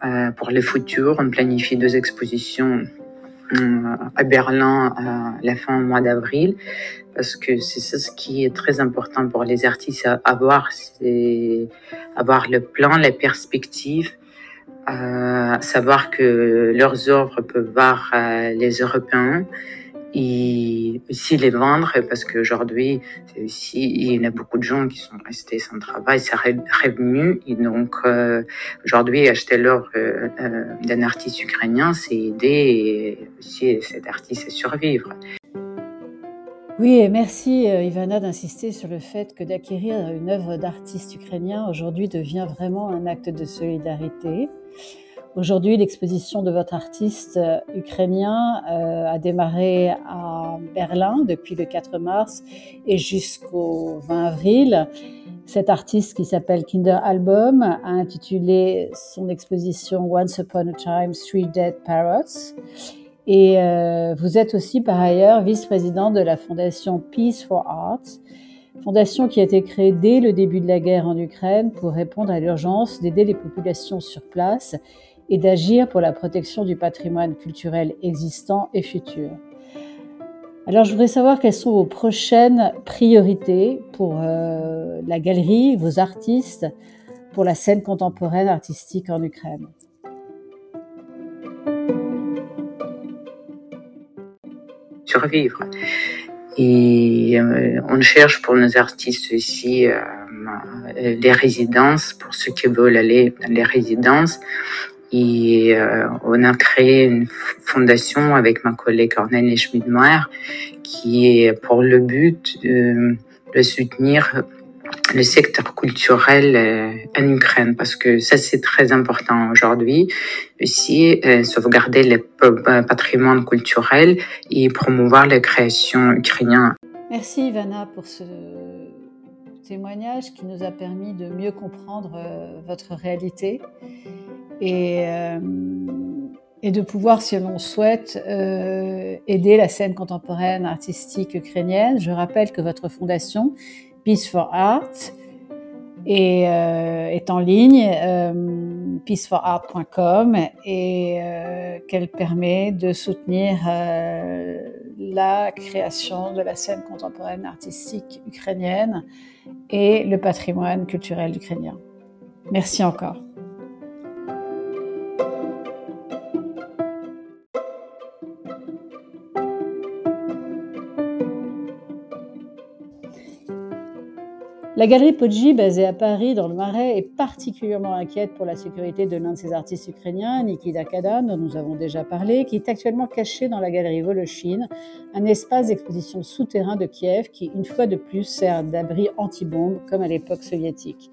euh, 0.04 0.32
pour 0.32 0.52
le 0.52 0.60
futur. 0.60 1.16
On 1.20 1.30
planifie 1.30 1.78
deux 1.78 1.96
expositions 1.96 2.84
euh, 3.54 3.96
à 4.18 4.24
Berlin 4.24 4.94
à 4.98 5.46
la 5.46 5.56
fin 5.56 5.80
du 5.80 5.86
mois 5.86 6.02
d'avril 6.02 6.58
parce 7.16 7.38
que 7.38 7.58
c'est 7.60 7.80
ça 7.80 7.98
ce 8.00 8.12
qui 8.12 8.44
est 8.44 8.54
très 8.54 8.82
important 8.82 9.30
pour 9.30 9.46
les 9.46 9.66
artistes 9.66 10.10
avoir, 10.26 10.70
avoir 12.18 12.50
le 12.50 12.60
plan, 12.60 12.98
la 12.98 13.12
perspective 13.12 14.12
à 14.86 15.60
savoir 15.62 16.12
que 16.12 16.74
leurs 16.76 17.10
œuvres 17.10 17.42
peuvent 17.42 17.72
voir 17.74 18.12
euh, 18.14 18.54
les 18.54 18.80
Européens 18.80 19.46
et 20.14 21.02
aussi 21.10 21.36
les 21.36 21.50
vendre 21.50 21.92
parce 22.08 22.24
qu'aujourd'hui, 22.24 23.02
il 23.36 24.22
y 24.22 24.26
a 24.26 24.32
beaucoup 24.32 24.58
de 24.58 24.64
gens 24.64 24.88
qui 24.88 25.00
sont 25.00 25.18
restés 25.26 25.60
sans 25.60 25.78
travail, 25.80 26.20
c'est 26.20 26.36
revenu. 26.36 27.42
Et 27.48 27.56
donc, 27.56 27.96
euh, 28.06 28.44
aujourd'hui, 28.86 29.28
acheter 29.28 29.58
l'œuvre 29.58 29.90
euh, 29.98 30.30
d'un 30.84 31.02
artiste 31.02 31.44
ukrainien, 31.44 31.94
c'est 31.94 32.16
aider 32.16 33.28
aussi 33.40 33.80
cet 33.82 34.08
artiste 34.08 34.48
à 34.48 34.52
survivre. 34.52 35.10
Oui, 36.78 36.96
et 36.96 37.08
merci 37.08 37.64
Ivana 37.64 38.20
d'insister 38.20 38.74
sur 38.74 38.90
le 38.90 39.00
fait 39.00 39.34
que 39.34 39.46
d'acquérir 39.46 40.10
une 40.10 40.30
œuvre 40.30 40.58
d'artiste 40.58 41.16
ukrainien 41.16 41.70
aujourd'hui 41.70 42.10
devient 42.10 42.46
vraiment 42.50 42.90
un 42.90 43.06
acte 43.06 43.30
de 43.30 43.46
solidarité. 43.46 44.50
Aujourd'hui, 45.38 45.76
l'exposition 45.76 46.44
de 46.44 46.52
votre 46.52 46.74
artiste 46.74 47.36
euh, 47.36 47.60
ukrainien 47.76 48.62
euh, 48.72 49.06
a 49.06 49.20
démarré 49.20 49.90
à 49.90 50.58
Berlin 50.74 51.24
depuis 51.28 51.56
le 51.56 51.66
4 51.66 51.98
mars 51.98 52.42
et 52.86 52.98
jusqu'au 52.98 54.00
20 54.00 54.26
avril. 54.26 54.88
Cet 55.46 55.70
artiste 55.70 56.16
qui 56.16 56.24
s'appelle 56.24 56.64
Kinder 56.64 57.00
Album 57.04 57.64
a 57.64 57.90
intitulé 57.90 58.90
son 58.94 59.28
exposition 59.28 60.10
Once 60.10 60.38
Upon 60.38 60.68
a 60.70 60.74
Time, 60.74 61.12
Three 61.12 61.48
Dead 61.48 61.76
Parrots. 61.86 62.54
Et 63.28 63.60
euh, 63.60 64.14
vous 64.18 64.38
êtes 64.38 64.54
aussi 64.54 64.82
par 64.82 65.00
ailleurs 65.00 65.42
vice-président 65.42 66.12
de 66.12 66.20
la 66.20 66.38
fondation 66.38 67.00
Peace 67.00 67.44
for 67.48 67.68
Art, 67.68 68.02
fondation 68.84 69.28
qui 69.28 69.40
a 69.40 69.44
été 69.44 69.64
créée 69.64 69.92
dès 69.92 70.20
le 70.20 70.32
début 70.32 70.60
de 70.60 70.68
la 70.68 70.80
guerre 70.80 71.08
en 71.08 71.18
Ukraine 71.18 71.72
pour 71.72 71.92
répondre 71.92 72.32
à 72.32 72.40
l'urgence 72.40 73.02
d'aider 73.02 73.26
les 73.26 73.34
populations 73.34 74.00
sur 74.00 74.22
place 74.22 74.76
et 75.30 75.40
d'agir 75.40 75.90
pour 75.90 76.02
la 76.02 76.12
protection 76.12 76.66
du 76.66 76.76
patrimoine 76.76 77.36
culturel 77.36 77.96
existant 78.04 78.70
et 78.76 78.84
futur. 78.84 79.32
Alors 80.68 80.84
je 80.84 80.92
voudrais 80.92 81.08
savoir 81.08 81.40
quelles 81.40 81.54
sont 81.54 81.72
vos 81.72 81.86
prochaines 81.86 82.74
priorités 82.86 83.82
pour 83.94 84.20
euh, 84.20 85.02
la 85.08 85.20
galerie, 85.20 85.78
vos 85.78 86.00
artistes, 86.00 86.68
pour 87.34 87.44
la 87.44 87.56
scène 87.56 87.84
contemporaine 87.84 88.48
artistique 88.48 89.10
en 89.10 89.22
Ukraine. 89.22 89.68
Survivre. 95.16 95.64
Et 96.58 97.40
euh, 97.40 97.82
on 97.90 98.00
cherche 98.02 98.42
pour 98.42 98.56
nos 98.56 98.78
artistes 98.78 99.34
aussi 99.34 99.88
euh, 99.88 100.00
les 100.96 101.32
résidences, 101.32 102.14
pour 102.14 102.34
ceux 102.34 102.54
qui 102.54 102.68
veulent 102.68 102.98
aller 102.98 103.34
dans 103.42 103.54
les 103.54 103.64
résidences. 103.64 104.40
Et 105.12 105.76
euh, 105.76 106.08
on 106.24 106.44
a 106.44 106.54
créé 106.54 107.06
une 107.06 107.28
fondation 107.72 108.36
avec 108.36 108.64
ma 108.66 108.74
collègue 108.74 109.14
Cornelia 109.14 109.56
Schmidmeier 109.56 110.22
qui 110.84 111.44
est 111.44 111.54
pour 111.54 111.82
le 111.82 112.00
but 112.00 112.58
de 112.64 113.62
soutenir 113.62 114.44
le 115.16 115.24
secteur 115.24 115.74
culturel 115.76 116.56
euh, 116.56 116.92
en 117.18 117.28
Ukraine 117.30 117.76
parce 117.76 117.96
que 117.96 118.20
ça 118.20 118.38
c'est 118.38 118.62
très 118.62 118.92
important 118.92 119.50
aujourd'hui 119.50 120.08
aussi 120.62 121.22
euh, 121.26 121.44
sauvegarder 121.44 122.04
le 122.04 122.28
euh, 122.44 122.84
patrimoine 122.84 123.46
culturel 123.46 124.18
et 124.52 124.68
promouvoir 124.70 125.26
la 125.26 125.40
création 125.40 126.12
ukrainienne. 126.12 126.74
Merci 127.10 127.48
Ivana 127.48 127.88
pour 127.96 128.06
ce 128.06 128.24
témoignage 129.68 130.34
qui 130.34 130.46
nous 130.46 130.62
a 130.64 130.72
permis 130.72 131.14
de 131.14 131.28
mieux 131.30 131.52
comprendre 131.52 132.12
votre 132.68 132.94
réalité 132.94 133.62
et 134.62 135.06
de 136.72 136.82
pouvoir, 136.82 137.22
si 137.22 137.40
l'on 137.40 137.58
souhaite, 137.58 138.22
aider 139.28 139.58
la 139.58 139.68
scène 139.68 139.96
contemporaine 139.96 140.66
artistique 140.66 141.34
ukrainienne. 141.34 142.00
Je 142.00 142.12
rappelle 142.12 142.52
que 142.52 142.62
votre 142.62 142.90
fondation 142.90 143.54
Peace 144.06 144.28
for 144.28 144.50
Art 144.54 145.12
euh, 146.08 147.08
est 147.08 147.30
en 147.32 147.40
ligne, 147.40 147.90
euh, 147.92 149.00
peaceforart.com, 149.04 150.38
et 150.64 151.18
euh, 151.20 151.80
qu'elle 151.88 152.08
permet 152.08 152.72
de 152.72 152.94
soutenir 152.94 153.58
la 155.00 155.52
création 155.52 156.34
de 156.34 156.42
la 156.42 156.56
scène 156.56 156.84
contemporaine 156.84 157.46
artistique 157.46 158.22
ukrainienne 158.28 159.04
et 159.72 160.04
le 160.04 160.20
patrimoine 160.20 160.86
culturel 160.86 161.36
ukrainien. 161.36 161.80
Merci 162.52 162.84
encore. 162.84 163.18
La 174.78 174.88
galerie 174.88 175.14
Poggi, 175.14 175.54
basée 175.54 175.86
à 175.86 175.94
Paris, 175.94 176.34
dans 176.34 176.50
le 176.50 176.54
Marais, 176.54 176.98
est 176.98 177.16
particulièrement 177.16 177.94
inquiète 177.94 178.34
pour 178.34 178.46
la 178.46 178.58
sécurité 178.58 179.06
de 179.06 179.16
l'un 179.16 179.32
de 179.32 179.38
ses 179.38 179.54
artistes 179.54 179.88
ukrainiens, 179.88 180.44
Nikita 180.44 180.84
Kadan, 180.84 181.28
dont 181.28 181.38
nous 181.38 181.56
avons 181.56 181.76
déjà 181.76 182.04
parlé, 182.04 182.44
qui 182.44 182.58
est 182.58 182.68
actuellement 182.68 183.08
caché 183.08 183.48
dans 183.48 183.62
la 183.62 183.72
galerie 183.72 184.02
Voloshin, 184.02 184.68
un 185.14 185.24
espace 185.24 185.68
d'exposition 185.68 186.24
souterrain 186.24 186.76
de 186.76 186.88
Kiev 186.88 187.30
qui, 187.30 187.52
une 187.56 187.64
fois 187.64 187.88
de 187.88 187.96
plus, 187.96 188.26
sert 188.26 188.66
d'abri 188.66 189.08
anti-bombe, 189.16 189.80
comme 189.90 190.02
à 190.02 190.10
l'époque 190.10 190.44
soviétique. 190.44 191.10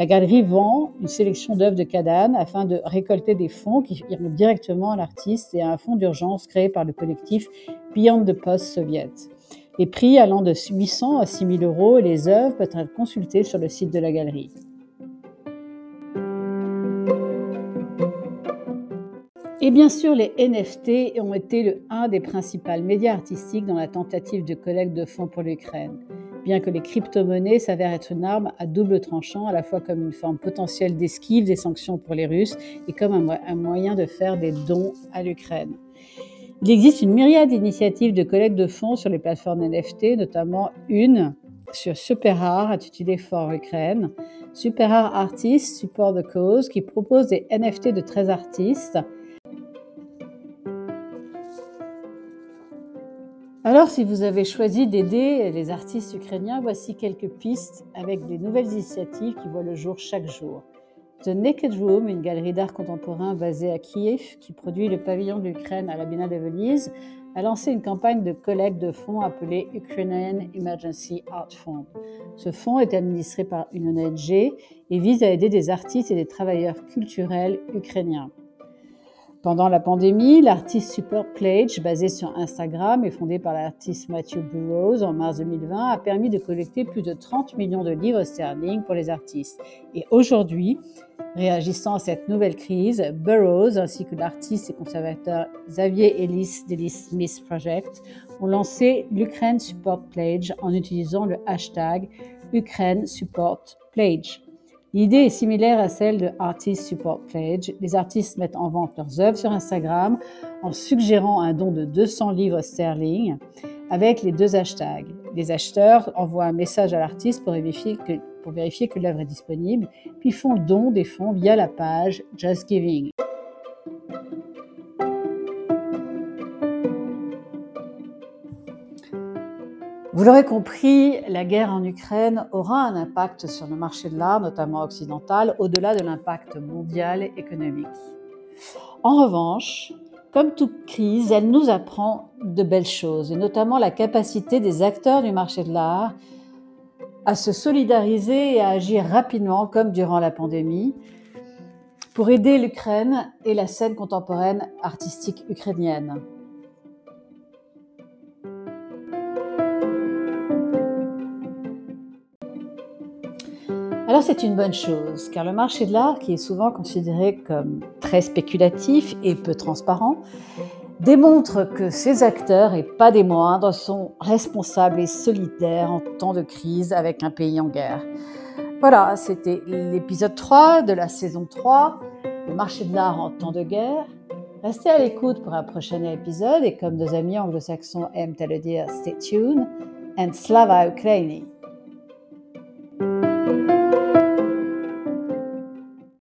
La 0.00 0.06
galerie 0.06 0.42
vend 0.42 0.90
une 1.00 1.06
sélection 1.06 1.54
d'œuvres 1.54 1.76
de 1.76 1.84
Kadan 1.84 2.34
afin 2.34 2.64
de 2.64 2.80
récolter 2.84 3.36
des 3.36 3.48
fonds 3.48 3.82
qui 3.82 4.02
iront 4.10 4.30
directement 4.30 4.90
à 4.90 4.96
l'artiste 4.96 5.54
et 5.54 5.62
à 5.62 5.70
un 5.70 5.78
fonds 5.78 5.94
d'urgence 5.94 6.48
créé 6.48 6.68
par 6.68 6.84
le 6.84 6.92
collectif 6.92 7.46
Beyond 7.94 8.24
the 8.24 8.32
Post-Soviet. 8.32 9.35
Les 9.78 9.86
prix 9.86 10.18
allant 10.18 10.40
de 10.40 10.54
800 10.54 11.18
à 11.18 11.26
6000 11.26 11.62
euros 11.62 11.98
et 11.98 12.02
les 12.02 12.28
œuvres 12.28 12.56
peuvent 12.56 12.70
être 12.72 12.94
consultées 12.94 13.42
sur 13.42 13.58
le 13.58 13.68
site 13.68 13.92
de 13.92 13.98
la 13.98 14.10
galerie. 14.10 14.50
Et 19.60 19.70
bien 19.70 19.90
sûr, 19.90 20.14
les 20.14 20.32
NFT 20.38 21.20
ont 21.20 21.34
été 21.34 21.62
le, 21.62 21.82
un 21.90 22.08
des 22.08 22.20
principaux 22.20 22.80
médias 22.80 23.12
artistiques 23.12 23.66
dans 23.66 23.74
la 23.74 23.88
tentative 23.88 24.44
de 24.44 24.54
collecte 24.54 24.94
de 24.94 25.04
fonds 25.04 25.26
pour 25.26 25.42
l'Ukraine, 25.42 25.98
bien 26.44 26.60
que 26.60 26.70
les 26.70 26.80
crypto-monnaies 26.80 27.58
s'avèrent 27.58 27.92
être 27.92 28.12
une 28.12 28.24
arme 28.24 28.52
à 28.58 28.64
double 28.64 29.00
tranchant, 29.00 29.46
à 29.46 29.52
la 29.52 29.62
fois 29.62 29.80
comme 29.80 30.02
une 30.06 30.12
forme 30.12 30.38
potentielle 30.38 30.96
d'esquive 30.96 31.44
des 31.44 31.56
sanctions 31.56 31.98
pour 31.98 32.14
les 32.14 32.26
Russes 32.26 32.56
et 32.88 32.92
comme 32.92 33.30
un 33.30 33.54
moyen 33.54 33.94
de 33.94 34.06
faire 34.06 34.38
des 34.38 34.52
dons 34.52 34.94
à 35.12 35.22
l'Ukraine. 35.22 35.76
Il 36.62 36.70
existe 36.70 37.02
une 37.02 37.12
myriade 37.12 37.50
d'initiatives 37.50 38.14
de 38.14 38.22
collecte 38.22 38.56
de 38.56 38.66
fonds 38.66 38.96
sur 38.96 39.10
les 39.10 39.18
plateformes 39.18 39.62
NFT, 39.62 40.16
notamment 40.16 40.70
une 40.88 41.34
sur 41.72 41.96
SuperArt, 41.96 42.70
intitulée 42.70 43.18
For 43.18 43.52
Ukraine. 43.52 44.10
SuperArt 44.54 45.14
Artists 45.14 45.78
Support 45.78 46.14
the 46.14 46.22
Cause, 46.22 46.70
qui 46.70 46.80
propose 46.80 47.26
des 47.26 47.46
NFT 47.50 47.88
de 47.88 48.00
13 48.00 48.30
artistes. 48.30 48.98
Alors, 53.62 53.90
si 53.90 54.04
vous 54.04 54.22
avez 54.22 54.44
choisi 54.44 54.86
d'aider 54.86 55.50
les 55.50 55.70
artistes 55.70 56.14
ukrainiens, 56.14 56.60
voici 56.62 56.94
quelques 56.94 57.28
pistes 57.28 57.84
avec 57.94 58.24
des 58.24 58.38
nouvelles 58.38 58.72
initiatives 58.72 59.34
qui 59.34 59.48
voient 59.48 59.64
le 59.64 59.74
jour 59.74 59.98
chaque 59.98 60.26
jour. 60.26 60.62
The 61.26 61.30
Naked 61.30 61.74
Room, 61.74 62.06
une 62.06 62.22
galerie 62.22 62.52
d'art 62.52 62.72
contemporain 62.72 63.34
basée 63.34 63.72
à 63.72 63.80
Kiev 63.80 64.38
qui 64.38 64.52
produit 64.52 64.86
le 64.86 65.02
pavillon 65.02 65.40
d'Ukraine 65.40 65.90
à 65.90 65.96
la 65.96 66.04
Biennale 66.04 66.30
de 66.30 66.36
Venise, 66.36 66.92
a 67.34 67.42
lancé 67.42 67.72
une 67.72 67.82
campagne 67.82 68.22
de 68.22 68.30
collecte 68.30 68.78
de 68.78 68.92
fonds 68.92 69.22
appelée 69.22 69.66
Ukrainian 69.74 70.46
Emergency 70.54 71.24
Art 71.32 71.50
Fund. 71.50 71.84
Ce 72.36 72.52
fonds 72.52 72.78
est 72.78 72.94
administré 72.94 73.42
par 73.42 73.66
une 73.72 73.88
ONG 73.98 74.30
et 74.30 74.54
vise 75.00 75.24
à 75.24 75.30
aider 75.32 75.48
des 75.48 75.68
artistes 75.68 76.12
et 76.12 76.14
des 76.14 76.26
travailleurs 76.26 76.86
culturels 76.86 77.58
ukrainiens. 77.74 78.30
Pendant 79.46 79.68
la 79.68 79.78
pandémie, 79.78 80.42
l'artiste 80.42 80.90
Super 80.90 81.24
Pledge, 81.34 81.78
basé 81.80 82.08
sur 82.08 82.36
Instagram 82.36 83.04
et 83.04 83.12
fondé 83.12 83.38
par 83.38 83.52
l'artiste 83.52 84.08
Matthew 84.08 84.38
Burrows 84.38 85.04
en 85.04 85.12
mars 85.12 85.38
2020, 85.38 85.92
a 85.92 85.98
permis 85.98 86.30
de 86.30 86.38
collecter 86.38 86.84
plus 86.84 87.02
de 87.02 87.12
30 87.12 87.56
millions 87.56 87.84
de 87.84 87.92
livres 87.92 88.24
sterling 88.24 88.82
pour 88.82 88.96
les 88.96 89.08
artistes. 89.08 89.60
Et 89.94 90.04
aujourd'hui, 90.10 90.80
réagissant 91.36 91.94
à 91.94 91.98
cette 92.00 92.28
nouvelle 92.28 92.56
crise, 92.56 93.00
Burrows 93.14 93.78
ainsi 93.78 94.04
que 94.04 94.16
l'artiste 94.16 94.70
et 94.70 94.72
conservateur 94.72 95.46
Xavier 95.68 96.24
Ellis 96.24 96.64
d'Ellis 96.66 96.90
Smith 96.90 97.44
Project 97.48 98.02
ont 98.40 98.48
lancé 98.48 99.06
l'Ukraine 99.12 99.60
Support 99.60 100.06
Pledge 100.10 100.52
en 100.60 100.74
utilisant 100.74 101.24
le 101.24 101.36
hashtag 101.46 102.08
Ukraine 102.52 103.06
Support 103.06 103.62
Pledge. 103.92 104.40
L'idée 104.96 105.26
est 105.26 105.28
similaire 105.28 105.78
à 105.78 105.90
celle 105.90 106.16
de 106.16 106.30
Artist 106.38 106.86
Support 106.86 107.20
Pledge. 107.26 107.70
Les 107.82 107.94
artistes 107.94 108.38
mettent 108.38 108.56
en 108.56 108.70
vente 108.70 108.96
leurs 108.96 109.20
œuvres 109.20 109.36
sur 109.36 109.52
Instagram 109.52 110.18
en 110.62 110.72
suggérant 110.72 111.42
un 111.42 111.52
don 111.52 111.70
de 111.70 111.84
200 111.84 112.30
livres 112.30 112.62
sterling 112.62 113.36
avec 113.90 114.22
les 114.22 114.32
deux 114.32 114.56
hashtags. 114.56 115.08
Les 115.34 115.50
acheteurs 115.50 116.10
envoient 116.16 116.46
un 116.46 116.52
message 116.52 116.94
à 116.94 116.98
l'artiste 116.98 117.44
pour 117.44 117.52
vérifier 117.52 117.98
que, 118.88 118.98
l'œuvre 118.98 119.20
est 119.20 119.26
disponible, 119.26 119.86
puis 120.18 120.32
font 120.32 120.54
don 120.54 120.90
des 120.90 121.04
fonds 121.04 121.32
via 121.32 121.56
la 121.56 121.68
page 121.68 122.22
Just 122.34 122.66
Giving. 122.66 123.10
Vous 130.16 130.24
l'aurez 130.24 130.46
compris, 130.46 131.20
la 131.28 131.44
guerre 131.44 131.70
en 131.70 131.84
Ukraine 131.84 132.48
aura 132.50 132.84
un 132.84 132.96
impact 132.96 133.48
sur 133.48 133.66
le 133.66 133.76
marché 133.76 134.08
de 134.08 134.16
l'art, 134.16 134.40
notamment 134.40 134.82
occidental, 134.82 135.54
au-delà 135.58 135.94
de 135.94 136.02
l'impact 136.02 136.56
mondial 136.56 137.22
et 137.22 137.34
économique. 137.36 137.86
En 139.02 139.22
revanche, 139.22 139.92
comme 140.32 140.52
toute 140.52 140.86
crise, 140.86 141.32
elle 141.32 141.50
nous 141.50 141.68
apprend 141.68 142.30
de 142.42 142.62
belles 142.62 142.86
choses, 142.86 143.30
et 143.30 143.36
notamment 143.36 143.76
la 143.76 143.90
capacité 143.90 144.58
des 144.58 144.80
acteurs 144.80 145.22
du 145.22 145.32
marché 145.32 145.64
de 145.64 145.72
l'art 145.74 146.14
à 147.26 147.34
se 147.34 147.52
solidariser 147.52 148.54
et 148.54 148.60
à 148.62 148.68
agir 148.68 149.04
rapidement, 149.04 149.66
comme 149.66 149.92
durant 149.92 150.18
la 150.18 150.30
pandémie, 150.30 150.94
pour 152.14 152.30
aider 152.30 152.56
l'Ukraine 152.56 153.34
et 153.44 153.52
la 153.52 153.66
scène 153.66 153.94
contemporaine 153.94 154.66
artistique 154.82 155.44
ukrainienne. 155.50 156.22
C'est 164.22 164.42
une 164.42 164.56
bonne 164.56 164.72
chose, 164.72 165.28
car 165.30 165.44
le 165.44 165.52
marché 165.52 165.86
de 165.86 165.92
l'art, 165.92 166.18
qui 166.18 166.32
est 166.32 166.36
souvent 166.38 166.72
considéré 166.72 167.36
comme 167.36 167.80
très 168.00 168.20
spéculatif 168.20 169.14
et 169.22 169.34
peu 169.34 169.54
transparent, 169.54 170.16
démontre 171.00 171.64
que 171.64 171.90
ces 171.90 172.22
acteurs, 172.22 172.74
et 172.74 172.82
pas 172.82 173.12
des 173.12 173.22
moindres, 173.22 173.72
sont 173.72 174.12
responsables 174.20 175.00
et 175.00 175.06
solidaires 175.06 175.92
en 175.92 176.00
temps 176.18 176.32
de 176.32 176.42
crise 176.42 176.92
avec 176.92 177.22
un 177.22 177.30
pays 177.30 177.60
en 177.60 177.68
guerre. 177.68 178.02
Voilà, 178.80 179.16
c'était 179.16 179.62
l'épisode 179.66 180.34
3 180.34 180.82
de 180.82 180.92
la 180.92 181.08
saison 181.08 181.46
3, 181.48 182.00
le 182.48 182.54
marché 182.54 182.84
de 182.84 182.94
l'art 182.94 183.20
en 183.20 183.30
temps 183.30 183.52
de 183.52 183.62
guerre. 183.62 184.06
Restez 184.64 184.90
à 184.90 184.98
l'écoute 184.98 185.42
pour 185.42 185.54
un 185.54 185.62
prochain 185.62 186.02
épisode 186.02 186.64
et 186.64 186.76
comme 186.76 186.96
nos 186.96 187.14
amis 187.14 187.38
anglo-saxons 187.38 188.08
aiment 188.14 188.36
à 188.40 188.46
le 188.46 188.58
dire, 188.58 188.86
stay 188.90 189.16
tuned 189.18 189.66
and 190.18 190.32
slava 190.32 190.88
Ukraini. 190.88 191.44